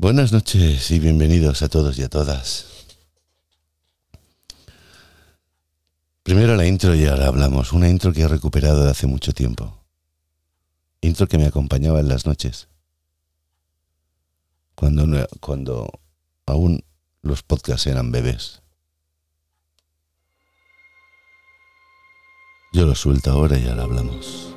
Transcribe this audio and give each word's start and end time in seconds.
Buenas 0.00 0.32
noches 0.32 0.90
y 0.92 0.98
bienvenidos 0.98 1.60
a 1.60 1.68
todos 1.68 1.98
y 1.98 2.02
a 2.02 2.08
todas. 2.08 2.86
Primero 6.22 6.56
la 6.56 6.66
intro 6.66 6.94
y 6.94 7.04
ahora 7.04 7.26
hablamos. 7.26 7.74
Una 7.74 7.86
intro 7.86 8.10
que 8.14 8.22
he 8.22 8.26
recuperado 8.28 8.82
de 8.82 8.90
hace 8.92 9.06
mucho 9.06 9.34
tiempo. 9.34 9.84
Intro 11.02 11.26
que 11.28 11.36
me 11.36 11.44
acompañaba 11.44 12.00
en 12.00 12.08
las 12.08 12.24
noches. 12.24 12.68
Cuando, 14.74 15.04
cuando 15.38 16.00
aún 16.46 16.82
los 17.20 17.42
podcasts 17.42 17.86
eran 17.86 18.10
bebés. 18.10 18.62
Yo 22.72 22.86
lo 22.86 22.94
suelto 22.94 23.32
ahora 23.32 23.58
y 23.58 23.68
ahora 23.68 23.82
hablamos. 23.82 24.56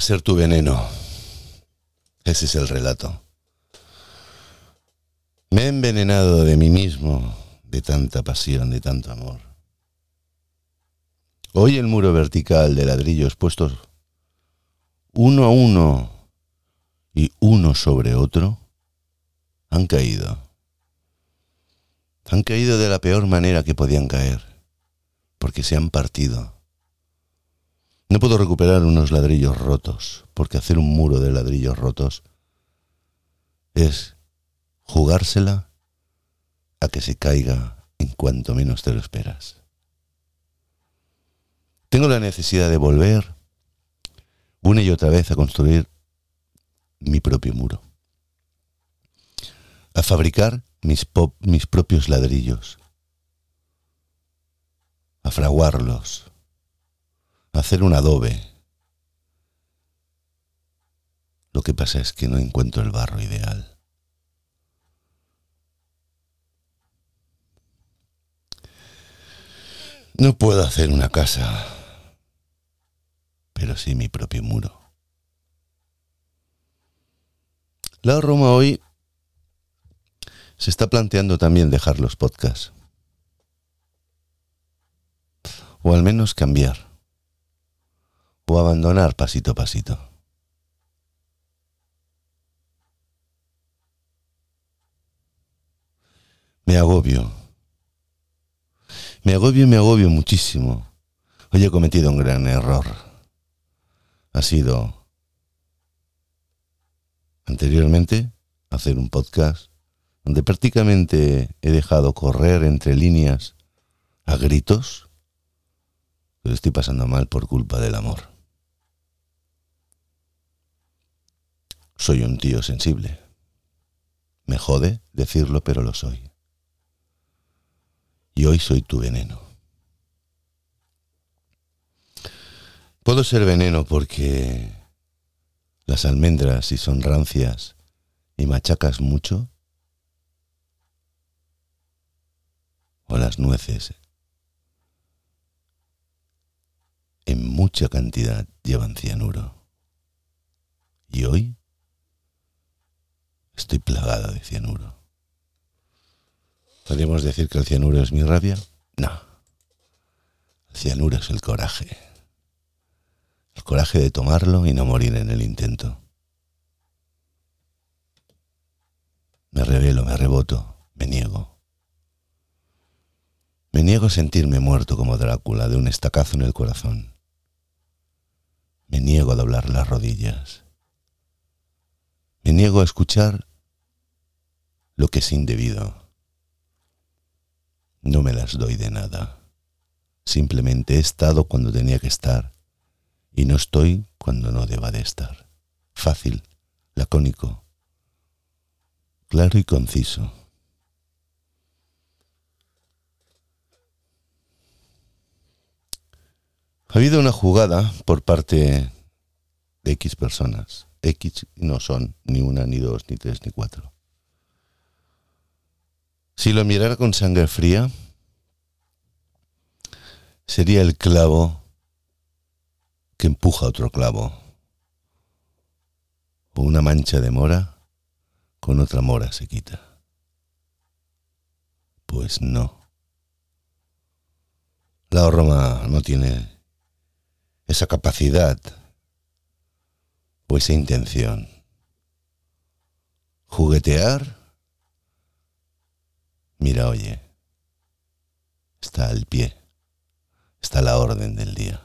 Ser 0.00 0.22
tu 0.22 0.34
veneno. 0.34 0.86
Ese 2.24 2.44
es 2.44 2.54
el 2.54 2.68
relato. 2.68 3.22
Me 5.50 5.62
he 5.62 5.68
envenenado 5.68 6.44
de 6.44 6.56
mí 6.56 6.68
mismo, 6.68 7.34
de 7.64 7.80
tanta 7.80 8.22
pasión, 8.22 8.70
de 8.70 8.80
tanto 8.80 9.10
amor. 9.10 9.40
Hoy 11.54 11.78
el 11.78 11.86
muro 11.86 12.12
vertical 12.12 12.74
de 12.74 12.84
ladrillos 12.84 13.36
puestos 13.36 13.78
uno 15.14 15.44
a 15.44 15.50
uno 15.50 16.12
y 17.14 17.32
uno 17.40 17.74
sobre 17.74 18.14
otro 18.14 18.58
han 19.70 19.86
caído. 19.86 20.38
Han 22.30 22.42
caído 22.42 22.78
de 22.78 22.90
la 22.90 23.00
peor 23.00 23.26
manera 23.26 23.64
que 23.64 23.74
podían 23.74 24.06
caer, 24.06 24.44
porque 25.38 25.62
se 25.62 25.76
han 25.76 25.88
partido 25.88 26.57
no 28.08 28.18
puedo 28.20 28.38
recuperar 28.38 28.82
unos 28.82 29.10
ladrillos 29.12 29.58
rotos, 29.58 30.24
porque 30.34 30.56
hacer 30.56 30.78
un 30.78 30.90
muro 30.90 31.20
de 31.20 31.30
ladrillos 31.30 31.76
rotos 31.76 32.22
es 33.74 34.16
jugársela 34.82 35.70
a 36.80 36.88
que 36.88 37.00
se 37.00 37.16
caiga 37.16 37.86
en 37.98 38.08
cuanto 38.08 38.54
menos 38.54 38.82
te 38.82 38.92
lo 38.92 39.00
esperas. 39.00 39.60
Tengo 41.88 42.08
la 42.08 42.20
necesidad 42.20 42.70
de 42.70 42.76
volver 42.76 43.34
una 44.62 44.82
y 44.82 44.90
otra 44.90 45.08
vez 45.08 45.30
a 45.30 45.36
construir 45.36 45.88
mi 47.00 47.20
propio 47.20 47.54
muro, 47.54 47.82
a 49.94 50.02
fabricar 50.02 50.62
mis, 50.82 51.06
mis 51.40 51.66
propios 51.66 52.08
ladrillos, 52.08 52.78
a 55.22 55.30
fraguarlos, 55.30 56.27
hacer 57.52 57.82
un 57.82 57.94
adobe. 57.94 58.40
Lo 61.52 61.62
que 61.62 61.74
pasa 61.74 62.00
es 62.00 62.12
que 62.12 62.28
no 62.28 62.38
encuentro 62.38 62.82
el 62.82 62.90
barro 62.90 63.20
ideal. 63.20 63.76
No 70.14 70.36
puedo 70.36 70.64
hacer 70.64 70.90
una 70.90 71.08
casa, 71.08 71.66
pero 73.52 73.76
sí 73.76 73.94
mi 73.94 74.08
propio 74.08 74.42
muro. 74.42 74.92
La 78.02 78.20
Roma 78.20 78.52
hoy 78.52 78.80
se 80.56 80.70
está 80.70 80.88
planteando 80.88 81.38
también 81.38 81.70
dejar 81.70 82.00
los 82.00 82.16
podcasts. 82.16 82.72
O 85.82 85.94
al 85.94 86.02
menos 86.02 86.34
cambiar 86.34 86.87
o 88.48 88.58
abandonar 88.58 89.14
pasito 89.14 89.50
a 89.50 89.54
pasito. 89.54 89.98
Me 96.64 96.76
agobio. 96.76 97.30
Me 99.22 99.34
agobio 99.34 99.64
y 99.64 99.66
me 99.66 99.76
agobio 99.76 100.08
muchísimo. 100.08 100.86
Hoy 101.50 101.64
he 101.64 101.70
cometido 101.70 102.10
un 102.10 102.18
gran 102.18 102.46
error. 102.46 102.86
Ha 104.32 104.42
sido 104.42 105.06
anteriormente 107.44 108.32
hacer 108.70 108.98
un 108.98 109.10
podcast 109.10 109.70
donde 110.24 110.42
prácticamente 110.42 111.54
he 111.62 111.70
dejado 111.70 112.12
correr 112.12 112.64
entre 112.64 112.94
líneas 112.94 113.56
a 114.24 114.36
gritos 114.36 115.08
que 116.42 116.52
estoy 116.52 116.72
pasando 116.72 117.06
mal 117.06 117.28
por 117.28 117.46
culpa 117.46 117.80
del 117.80 117.94
amor. 117.94 118.37
Soy 121.98 122.22
un 122.22 122.38
tío 122.38 122.62
sensible. 122.62 123.20
Me 124.46 124.56
jode 124.56 125.02
decirlo, 125.12 125.62
pero 125.62 125.82
lo 125.82 125.92
soy. 125.92 126.30
Y 128.34 128.46
hoy 128.46 128.60
soy 128.60 128.82
tu 128.82 129.00
veneno. 129.00 129.42
Puedo 133.02 133.24
ser 133.24 133.44
veneno 133.44 133.84
porque 133.84 134.72
las 135.86 136.04
almendras, 136.04 136.66
si 136.66 136.76
son 136.76 137.02
rancias 137.02 137.74
y 138.36 138.46
machacas 138.46 139.00
mucho, 139.00 139.50
o 143.06 143.18
las 143.18 143.38
nueces, 143.38 143.94
en 147.26 147.46
mucha 147.46 147.88
cantidad 147.88 148.46
llevan 148.62 148.94
cianuro. 148.94 149.64
Y 151.10 151.24
hoy 151.24 151.56
Estoy 153.58 153.80
plagada 153.80 154.30
de 154.30 154.38
cianuro. 154.38 154.94
¿Podríamos 156.86 157.24
decir 157.24 157.48
que 157.48 157.58
el 157.58 157.66
cianuro 157.66 158.00
es 158.00 158.12
mi 158.12 158.22
rabia? 158.22 158.56
No. 158.96 159.10
El 160.70 160.76
cianuro 160.76 161.16
es 161.16 161.28
el 161.28 161.40
coraje. 161.40 161.98
El 163.56 163.64
coraje 163.64 163.98
de 163.98 164.12
tomarlo 164.12 164.64
y 164.64 164.74
no 164.74 164.84
morir 164.84 165.16
en 165.16 165.28
el 165.28 165.42
intento. 165.42 166.00
Me 169.50 169.64
revelo, 169.64 170.04
me 170.04 170.16
reboto, 170.16 170.76
me 170.94 171.08
niego. 171.08 171.58
Me 173.72 173.82
niego 173.82 174.06
a 174.06 174.10
sentirme 174.10 174.60
muerto 174.60 174.96
como 174.96 175.18
Drácula 175.18 175.68
de 175.68 175.76
un 175.76 175.88
estacazo 175.88 176.36
en 176.36 176.42
el 176.42 176.54
corazón. 176.54 177.12
Me 178.86 179.00
niego 179.00 179.32
a 179.32 179.36
doblar 179.36 179.68
las 179.68 179.88
rodillas. 179.88 180.67
Me 182.48 182.54
niego 182.54 182.80
a 182.80 182.84
escuchar 182.84 183.46
lo 184.96 185.08
que 185.08 185.18
es 185.18 185.32
indebido. 185.32 186.08
No 188.00 188.22
me 188.22 188.32
las 188.32 188.56
doy 188.56 188.76
de 188.76 188.90
nada. 188.90 189.38
Simplemente 190.24 190.94
he 190.94 190.98
estado 190.98 191.44
cuando 191.44 191.70
tenía 191.70 191.98
que 191.98 192.06
estar 192.06 192.52
y 193.34 193.44
no 193.44 193.54
estoy 193.54 194.06
cuando 194.16 194.50
no 194.50 194.64
deba 194.64 194.90
de 194.90 195.00
estar. 195.00 195.50
Fácil, 195.92 196.42
lacónico, 196.94 197.64
claro 199.28 199.58
y 199.58 199.64
conciso. 199.64 200.32
Ha 206.88 206.96
habido 206.96 207.20
una 207.20 207.30
jugada 207.30 207.92
por 208.06 208.22
parte 208.22 208.90
de 209.82 209.92
X 209.92 210.16
personas 210.16 210.88
X 211.02 211.46
no 211.56 211.80
son 211.80 212.14
ni 212.24 212.40
una, 212.40 212.66
ni 212.66 212.78
dos, 212.78 213.04
ni 213.08 213.16
tres, 213.16 213.44
ni 213.44 213.52
cuatro. 213.52 213.92
Si 216.36 216.52
lo 216.52 216.64
mirara 216.64 216.96
con 216.96 217.14
sangre 217.14 217.46
fría, 217.46 217.90
sería 220.46 220.82
el 220.82 220.96
clavo 220.96 221.62
que 223.16 223.26
empuja 223.26 223.66
otro 223.66 223.90
clavo. 223.90 224.32
O 226.54 226.62
una 226.62 226.82
mancha 226.82 227.20
de 227.20 227.30
mora 227.30 227.78
con 228.58 228.80
otra 228.80 229.00
mora 229.00 229.30
se 229.30 229.46
quita. 229.46 229.80
Pues 232.06 232.40
no. 232.40 232.80
La 235.10 235.30
Roma 235.30 235.86
no 235.88 236.02
tiene 236.02 236.58
esa 237.66 237.86
capacidad 237.86 238.58
esa 240.56 240.72
intención. 240.72 241.48
Juguetear. 243.46 244.36
Mira, 246.58 246.88
oye, 246.88 247.20
está 248.80 249.08
al 249.08 249.26
pie, 249.26 249.56
está 250.60 250.82
la 250.82 250.98
orden 250.98 251.36
del 251.36 251.54
día. 251.54 251.82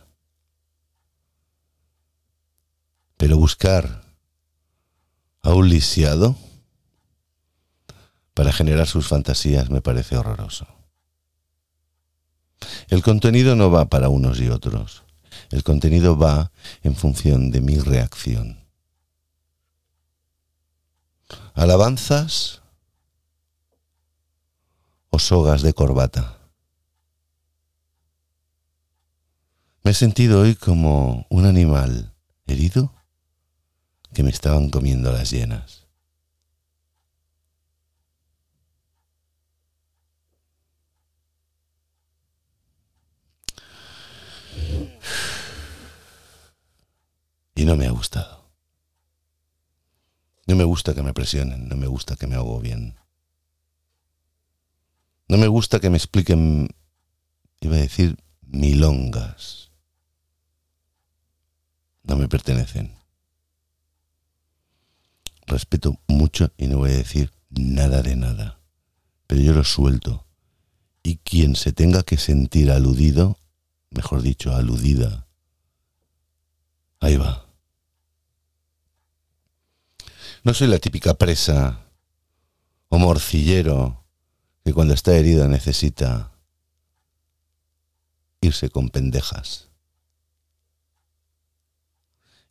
Pero 3.17 3.37
buscar 3.37 4.03
a 5.43 5.53
un 5.53 5.69
lisiado 5.69 6.35
para 8.33 8.51
generar 8.51 8.87
sus 8.87 9.07
fantasías 9.07 9.69
me 9.69 9.81
parece 9.81 10.17
horroroso. 10.17 10.65
El 12.87 13.03
contenido 13.03 13.55
no 13.55 13.69
va 13.69 13.85
para 13.85 14.09
unos 14.09 14.39
y 14.39 14.49
otros. 14.49 15.03
El 15.53 15.63
contenido 15.63 16.17
va 16.17 16.51
en 16.81 16.95
función 16.95 17.51
de 17.51 17.61
mi 17.61 17.77
reacción. 17.77 18.65
Alabanzas 21.53 22.63
o 25.11 25.19
sogas 25.19 25.61
de 25.61 25.73
corbata. 25.73 26.39
Me 29.83 29.91
he 29.91 29.93
sentido 29.93 30.41
hoy 30.41 30.55
como 30.55 31.27
un 31.29 31.45
animal 31.45 32.15
herido 32.47 32.91
que 34.11 34.23
me 34.23 34.31
estaban 34.31 34.71
comiendo 34.71 35.11
las 35.11 35.29
llenas. 35.29 35.85
Y 47.63 47.65
no 47.65 47.77
me 47.77 47.87
ha 47.87 47.91
gustado. 47.91 48.51
No 50.47 50.57
me 50.57 50.65
gusta 50.65 50.93
que 50.93 51.01
me 51.01 51.13
presionen, 51.13 51.69
no 51.69 51.77
me 51.77 51.87
gusta 51.87 52.17
que 52.17 52.27
me 52.27 52.35
hago 52.35 52.59
bien. 52.59 52.99
No 55.29 55.37
me 55.37 55.47
gusta 55.47 55.79
que 55.79 55.89
me 55.89 55.95
expliquen, 55.95 56.67
iba 57.61 57.77
a 57.77 57.79
decir, 57.79 58.17
milongas. 58.41 59.71
No 62.03 62.17
me 62.17 62.27
pertenecen. 62.27 62.97
Respeto 65.47 65.97
mucho 66.07 66.51
y 66.57 66.67
no 66.67 66.79
voy 66.79 66.91
a 66.91 66.97
decir 66.97 67.31
nada 67.49 68.01
de 68.01 68.17
nada. 68.17 68.59
Pero 69.25 69.39
yo 69.39 69.53
lo 69.53 69.63
suelto. 69.63 70.27
Y 71.01 71.15
quien 71.19 71.55
se 71.55 71.71
tenga 71.71 72.03
que 72.03 72.17
sentir 72.17 72.71
aludido, 72.71 73.39
mejor 73.89 74.21
dicho, 74.21 74.53
aludida, 74.53 75.27
ahí 76.99 77.15
va. 77.15 77.42
No 80.43 80.53
soy 80.53 80.67
la 80.67 80.77
típica 80.77 81.13
presa 81.13 81.85
o 82.89 82.99
morcillero 82.99 84.03
que 84.65 84.73
cuando 84.73 84.93
está 84.93 85.15
herido 85.15 85.47
necesita 85.47 86.33
irse 88.41 88.69
con 88.69 88.89
pendejas. 88.89 89.69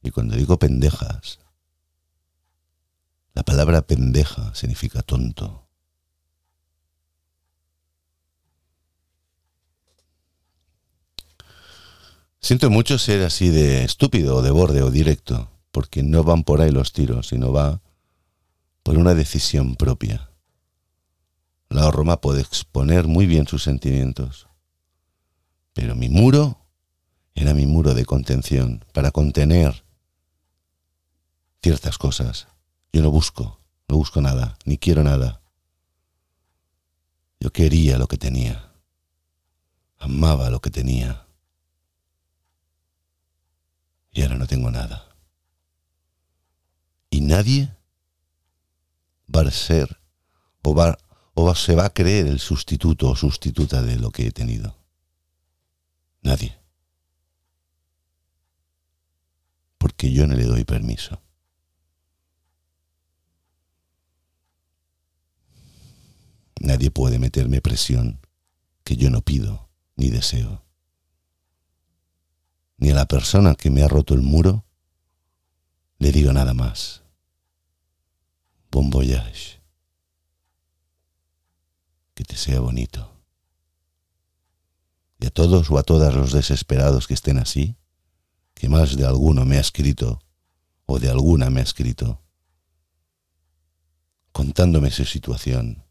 Y 0.02 0.10
cuando 0.10 0.36
digo 0.36 0.58
pendejas, 0.58 1.38
la 3.34 3.42
palabra 3.42 3.82
pendeja 3.82 4.54
significa 4.54 5.02
tonto. 5.02 5.68
Siento 12.40 12.70
mucho 12.70 12.98
ser 12.98 13.22
así 13.22 13.50
de 13.50 13.84
estúpido 13.84 14.36
o 14.36 14.42
de 14.42 14.50
borde 14.50 14.82
o 14.82 14.90
directo, 14.90 15.51
porque 15.72 16.02
no 16.02 16.22
van 16.22 16.44
por 16.44 16.60
ahí 16.60 16.70
los 16.70 16.92
tiros, 16.92 17.28
sino 17.28 17.52
va 17.52 17.80
por 18.82 18.96
una 18.96 19.14
decisión 19.14 19.74
propia. 19.74 20.30
La 21.69 21.90
Roma 21.90 22.20
puede 22.20 22.42
exponer 22.42 23.06
muy 23.06 23.26
bien 23.26 23.46
sus 23.46 23.62
sentimientos, 23.62 24.46
pero 25.72 25.96
mi 25.96 26.08
muro 26.08 26.58
era 27.34 27.54
mi 27.54 27.66
muro 27.66 27.94
de 27.94 28.04
contención 28.04 28.84
para 28.92 29.10
contener 29.10 29.84
ciertas 31.62 31.96
cosas. 31.96 32.48
Yo 32.92 33.00
no 33.02 33.10
busco, 33.10 33.58
no 33.88 33.96
busco 33.96 34.20
nada, 34.20 34.58
ni 34.66 34.76
quiero 34.76 35.02
nada. 35.02 35.40
Yo 37.40 37.50
quería 37.50 37.96
lo 37.96 38.06
que 38.06 38.18
tenía, 38.18 38.70
amaba 39.98 40.50
lo 40.50 40.60
que 40.60 40.70
tenía, 40.70 41.26
y 44.12 44.22
ahora 44.22 44.36
no 44.36 44.46
tengo 44.46 44.70
nada. 44.70 45.12
Nadie 47.22 47.72
va 49.34 49.42
a 49.42 49.50
ser 49.50 50.00
o, 50.62 50.74
va, 50.74 50.98
o 51.34 51.54
se 51.54 51.76
va 51.76 51.86
a 51.86 51.94
creer 51.94 52.26
el 52.26 52.40
sustituto 52.40 53.10
o 53.10 53.16
sustituta 53.16 53.80
de 53.82 53.96
lo 53.96 54.10
que 54.10 54.26
he 54.26 54.32
tenido. 54.32 54.76
Nadie. 56.22 56.58
Porque 59.78 60.12
yo 60.12 60.26
no 60.26 60.34
le 60.34 60.44
doy 60.44 60.64
permiso. 60.64 61.20
Nadie 66.60 66.90
puede 66.90 67.18
meterme 67.20 67.61
presión 67.61 68.20
que 68.82 68.97
yo 68.97 69.11
no 69.11 69.23
pido 69.23 69.68
ni 69.94 70.11
deseo. 70.11 70.64
Ni 72.78 72.90
a 72.90 72.94
la 72.94 73.06
persona 73.06 73.54
que 73.54 73.70
me 73.70 73.82
ha 73.82 73.88
roto 73.88 74.14
el 74.14 74.23
muro 74.23 74.64
le 75.99 76.11
digo 76.11 76.32
nada 76.32 76.52
más. 76.52 77.01
Bon 78.73 78.88
voyage. 78.88 79.61
Que 82.14 82.25
te 82.25 82.37
sea 82.37 82.61
bonito. 82.61 83.12
Y 85.21 85.26
a 85.26 85.31
todos 85.31 85.71
o 85.71 85.76
a 85.79 85.83
todas 85.83 86.14
los 86.14 86.33
desesperados 86.33 87.07
que 87.07 87.14
estén 87.14 87.38
así, 87.38 87.76
que 88.55 88.71
más 88.71 88.97
de 88.97 89.07
alguno 89.07 89.45
me 89.45 89.59
ha 89.59 89.61
escrito 89.61 90.21
o 90.87 90.99
de 90.99 91.11
alguna 91.11 91.50
me 91.50 91.61
ha 91.61 91.62
escrito, 91.62 92.23
contándome 94.33 94.91
su 94.91 95.05
situación, 95.05 95.85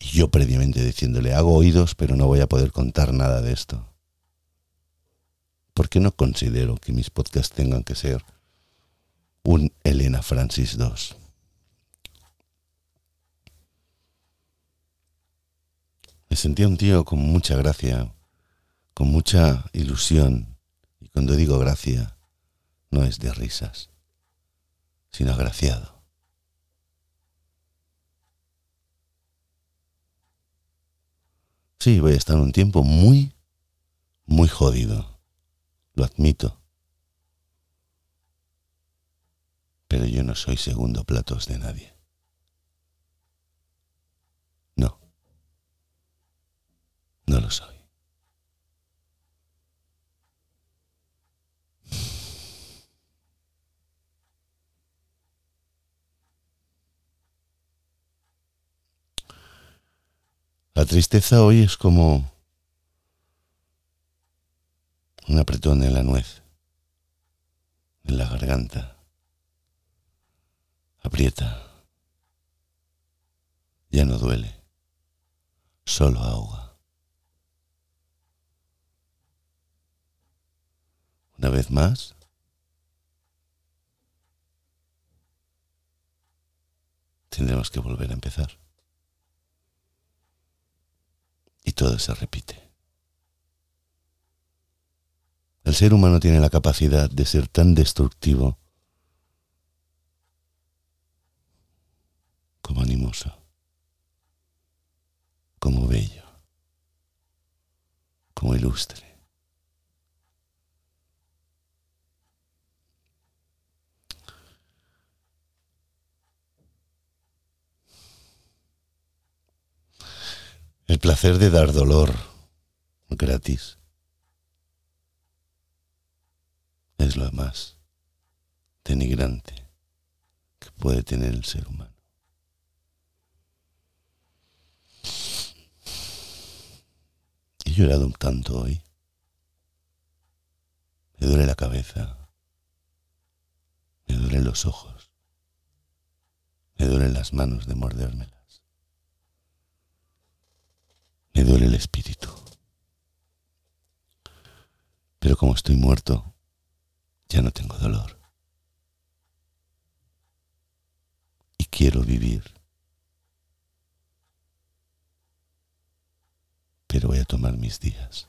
y 0.00 0.06
yo 0.06 0.30
previamente 0.30 0.84
diciéndole, 0.84 1.32
hago 1.32 1.54
oídos, 1.54 1.94
pero 1.94 2.16
no 2.16 2.26
voy 2.26 2.40
a 2.40 2.48
poder 2.48 2.72
contar 2.72 3.12
nada 3.12 3.40
de 3.40 3.52
esto. 3.52 3.86
Porque 5.74 6.00
no 6.00 6.10
considero 6.10 6.76
que 6.76 6.92
mis 6.92 7.10
podcasts 7.10 7.54
tengan 7.54 7.84
que 7.84 7.94
ser 7.94 8.24
un 9.42 9.72
Elena 9.84 10.22
Francis 10.22 10.76
II. 10.78 11.16
Me 16.28 16.36
sentía 16.36 16.68
un 16.68 16.76
tío 16.76 17.04
con 17.04 17.18
mucha 17.18 17.56
gracia, 17.56 18.14
con 18.94 19.08
mucha 19.08 19.64
ilusión, 19.72 20.56
y 21.00 21.08
cuando 21.08 21.34
digo 21.34 21.58
gracia, 21.58 22.16
no 22.90 23.02
es 23.04 23.18
de 23.18 23.32
risas, 23.32 23.90
sino 25.10 25.32
agraciado. 25.32 26.00
Sí, 31.80 31.98
voy 31.98 32.12
a 32.12 32.16
estar 32.16 32.36
un 32.36 32.52
tiempo 32.52 32.84
muy, 32.84 33.34
muy 34.26 34.48
jodido. 34.48 35.18
Lo 35.94 36.04
admito. 36.04 36.59
Pero 39.90 40.06
yo 40.06 40.22
no 40.22 40.36
soy 40.36 40.56
segundo 40.56 41.02
platos 41.02 41.46
de 41.46 41.58
nadie. 41.58 41.92
No. 44.76 45.00
No 47.26 47.40
lo 47.40 47.50
soy. 47.50 47.74
La 60.74 60.86
tristeza 60.86 61.42
hoy 61.42 61.62
es 61.64 61.76
como 61.76 62.30
Un 65.26 65.40
apretón 65.40 65.82
en 65.82 65.94
la 65.94 66.04
nuez, 66.04 66.42
en 68.04 68.18
la 68.18 68.28
garganta. 68.28 68.99
Aprieta. 71.02 71.66
Ya 73.90 74.04
no 74.04 74.18
duele, 74.18 74.54
solo 75.84 76.20
ahoga. 76.20 76.76
Una 81.38 81.48
vez 81.48 81.70
más. 81.70 82.14
Tendremos 87.30 87.70
que 87.70 87.80
volver 87.80 88.10
a 88.10 88.14
empezar. 88.14 88.58
Y 91.64 91.72
todo 91.72 91.98
se 91.98 92.14
repite. 92.14 92.70
El 95.64 95.74
ser 95.74 95.94
humano 95.94 96.20
tiene 96.20 96.40
la 96.40 96.50
capacidad 96.50 97.08
de 97.08 97.24
ser 97.24 97.48
tan 97.48 97.74
destructivo 97.74 98.58
como 102.70 102.82
animoso, 102.82 103.36
como 105.58 105.88
bello, 105.88 106.22
como 108.32 108.54
ilustre. 108.54 109.18
El 120.86 121.00
placer 121.00 121.38
de 121.38 121.50
dar 121.50 121.72
dolor 121.72 122.14
gratis 123.08 123.78
es 126.98 127.16
lo 127.16 127.32
más 127.32 127.78
denigrante 128.84 129.66
que 130.60 130.70
puede 130.70 131.02
tener 131.02 131.34
el 131.34 131.44
ser 131.44 131.66
humano. 131.66 131.99
Llorado 137.80 138.10
tanto 138.10 138.60
hoy. 138.60 138.82
Me 141.16 141.26
duele 141.26 141.46
la 141.46 141.54
cabeza. 141.54 142.28
Me 144.06 144.16
duelen 144.16 144.44
los 144.44 144.66
ojos. 144.66 145.10
Me 146.76 146.84
duelen 146.84 147.14
las 147.14 147.32
manos 147.32 147.66
de 147.66 147.74
mordérmela. 147.74 148.44
Me 151.32 151.42
duele 151.42 151.68
el 151.68 151.74
espíritu. 151.74 152.28
Pero 155.18 155.38
como 155.38 155.54
estoy 155.54 155.76
muerto, 155.76 156.34
ya 157.30 157.40
no 157.40 157.50
tengo 157.50 157.78
dolor. 157.78 158.20
Y 161.56 161.64
quiero 161.64 162.02
vivir. 162.02 162.59
Pero 166.90 167.06
voy 167.06 167.18
a 167.18 167.24
tomar 167.24 167.56
mis 167.56 167.78
días. 167.78 168.26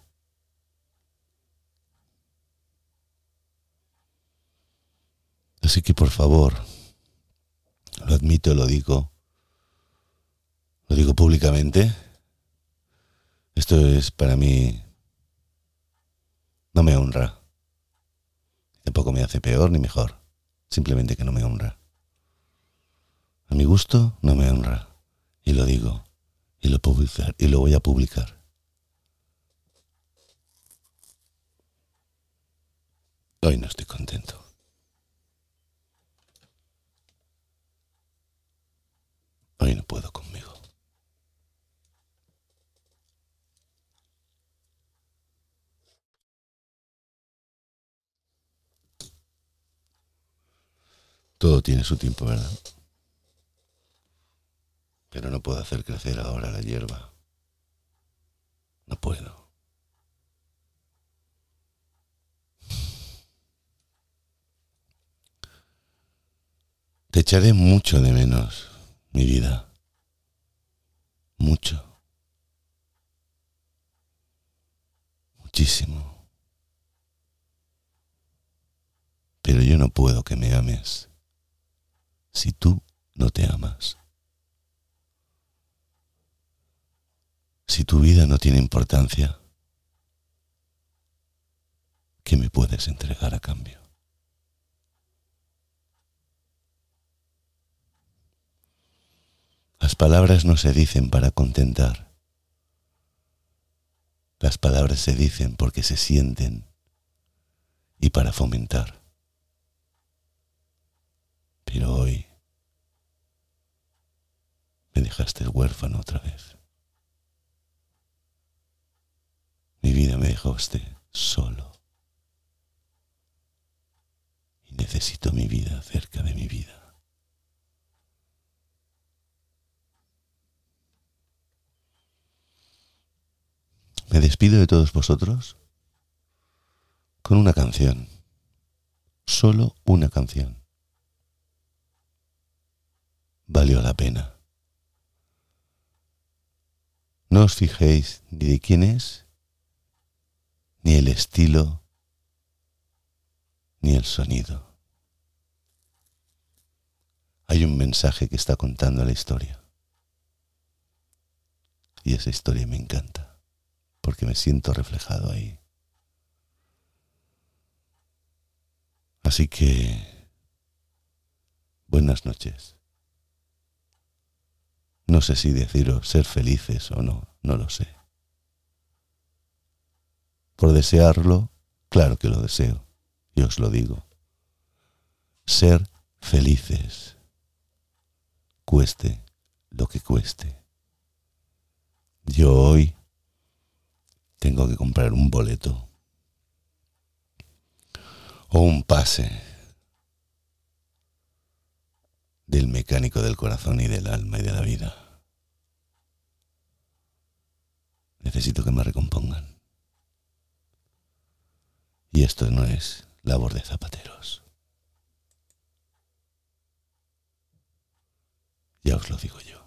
Así 5.64 5.82
que 5.82 5.96
por 5.96 6.12
favor, 6.12 6.54
lo 8.06 8.14
admito, 8.14 8.54
lo 8.54 8.68
digo, 8.68 9.12
lo 10.88 10.96
digo 10.96 11.16
públicamente, 11.16 11.92
esto 13.56 13.80
es 13.80 14.12
para 14.12 14.36
mí... 14.36 14.84
No 16.74 16.84
me 16.84 16.96
honra. 16.96 17.42
Tampoco 18.84 19.12
me 19.12 19.24
hace 19.24 19.42
peor 19.42 19.72
ni 19.72 19.80
mejor. 19.80 20.22
Simplemente 20.70 21.18
que 21.18 21.26
no 21.26 21.32
me 21.32 21.44
honra. 21.44 21.80
A 23.50 23.56
mi 23.56 23.66
gusto 23.66 24.18
no 24.22 24.36
me 24.36 24.50
honra. 24.50 24.88
Y 25.44 25.54
lo 25.54 25.66
digo. 25.66 26.06
Y 26.60 26.70
lo, 26.70 26.80
publicar, 26.80 27.36
y 27.38 27.48
lo 27.48 27.60
voy 27.60 27.74
a 27.74 27.82
publicar. 27.82 28.41
Hoy 33.44 33.58
no 33.58 33.66
estoy 33.66 33.86
contento. 33.86 34.40
Hoy 39.58 39.74
no 39.74 39.84
puedo 39.84 40.12
conmigo. 40.12 40.54
Todo 51.40 51.64
tiene 51.64 51.84
su 51.84 51.98
tiempo, 51.98 52.26
¿verdad? 52.26 52.52
Pero 55.10 55.32
no 55.32 55.42
puedo 55.42 55.60
hacer 55.60 55.84
crecer 55.84 56.20
ahora 56.20 56.52
la 56.52 56.62
hierba. 56.62 57.12
No 58.86 58.96
puedo. 58.98 59.41
Te 67.12 67.20
echaré 67.20 67.54
mucho 67.54 68.02
de 68.02 68.12
menos, 68.14 68.70
mi 69.12 69.26
vida. 69.26 69.70
Mucho. 71.38 71.84
Muchísimo. 75.40 76.26
Pero 79.42 79.62
yo 79.62 79.78
no 79.78 79.90
puedo 79.90 80.24
que 80.24 80.36
me 80.36 80.54
ames 80.54 81.10
si 82.34 82.54
tú 82.54 82.82
no 83.16 83.30
te 83.30 83.46
amas? 83.46 83.98
Si 87.68 87.84
tu 87.84 88.00
vida 88.00 88.26
no 88.26 88.38
tiene 88.38 88.58
importancia, 88.58 89.38
¿qué 92.24 92.38
me 92.38 92.50
puedes 92.50 92.88
entregar 92.88 93.34
a 93.34 93.40
cambio? 93.40 93.81
Las 99.82 99.96
palabras 99.96 100.46
no 100.46 100.58
se 100.58 100.74
dicen 100.74 101.10
para 101.10 101.32
contentar. 101.32 102.14
Las 104.40 104.60
palabras 104.60 105.00
se 105.00 105.16
dicen 105.16 105.56
porque 105.56 105.82
se 105.82 105.98
sienten 105.98 106.68
y 108.00 108.12
para 108.12 108.32
fomentar. 108.32 109.02
Pero 111.66 111.96
hoy 111.96 112.28
me 114.94 115.02
dejaste 115.02 115.48
huérfano 115.48 116.00
otra 116.00 116.20
vez. 116.20 116.58
Mi 119.82 119.94
vida 119.94 120.16
me 120.18 120.28
dejaste 120.28 120.96
solo. 121.12 121.72
Y 124.68 124.76
necesito 124.76 125.32
mi 125.32 125.48
vida 125.48 125.82
cerca 125.82 126.22
de 126.22 126.36
mi 126.36 126.48
vida. 126.48 126.81
Me 134.12 134.20
despido 134.20 134.60
de 134.60 134.68
todos 134.68 134.94
vosotros 134.94 135.58
con 137.22 137.38
una 137.38 137.54
canción. 137.54 138.08
Solo 139.26 139.76
una 139.86 140.10
canción 140.10 140.62
valió 143.48 143.82
la 143.82 143.94
pena. 143.94 144.34
No 147.30 147.44
os 147.44 147.56
fijéis 147.56 148.24
ni 148.30 148.48
de 148.48 148.60
quién 148.60 148.84
es, 148.84 149.26
ni 150.84 150.96
el 150.96 151.08
estilo, 151.08 151.82
ni 153.82 153.96
el 153.96 154.04
sonido. 154.04 154.76
Hay 157.48 157.64
un 157.64 157.78
mensaje 157.78 158.28
que 158.30 158.36
está 158.36 158.56
contando 158.56 159.04
la 159.06 159.12
historia. 159.12 159.62
Y 162.04 162.14
esa 162.16 162.30
historia 162.30 162.68
me 162.68 162.78
encanta, 162.78 163.31
porque 164.02 164.26
me 164.26 164.36
siento 164.36 164.74
reflejado 164.74 165.32
ahí. 165.32 165.60
Así 169.24 169.48
que, 169.48 170.28
buenas 171.88 172.26
noches. 172.26 172.76
No 175.08 175.22
sé 175.22 175.36
si 175.36 175.52
deciros 175.52 176.08
ser 176.08 176.26
felices 176.26 176.92
o 176.92 177.02
no, 177.02 177.36
no 177.44 177.56
lo 177.56 177.70
sé. 177.70 177.88
Por 180.56 180.74
desearlo, 180.74 181.52
claro 181.90 182.18
que 182.18 182.30
lo 182.30 182.42
deseo, 182.42 182.86
y 183.36 183.42
os 183.44 183.60
lo 183.60 183.70
digo. 183.70 184.06
Ser 185.46 185.88
felices, 186.20 187.18
cueste 188.66 189.24
lo 189.70 189.88
que 189.88 190.00
cueste. 190.00 190.58
Yo 192.26 192.54
hoy 192.54 192.96
tengo 194.42 194.68
que 194.68 194.76
comprar 194.76 195.14
un 195.14 195.30
boleto 195.30 195.88
o 198.48 198.62
un 198.62 198.82
pase 198.82 199.40
del 202.48 202.68
mecánico 202.68 203.22
del 203.22 203.38
corazón 203.38 203.80
y 203.82 203.88
del 203.88 204.08
alma 204.08 204.40
y 204.40 204.42
de 204.42 204.52
la 204.52 204.62
vida. 204.62 205.22
Necesito 208.22 208.64
que 208.64 208.72
me 208.72 208.84
recompongan. 208.84 209.60
Y 212.12 212.24
esto 212.24 212.50
no 212.50 212.64
es 212.64 213.08
labor 213.22 213.54
de 213.54 213.62
zapateros. 213.62 214.42
Ya 218.84 218.96
os 218.96 219.08
lo 219.08 219.18
digo 219.18 219.40
yo. 219.42 219.62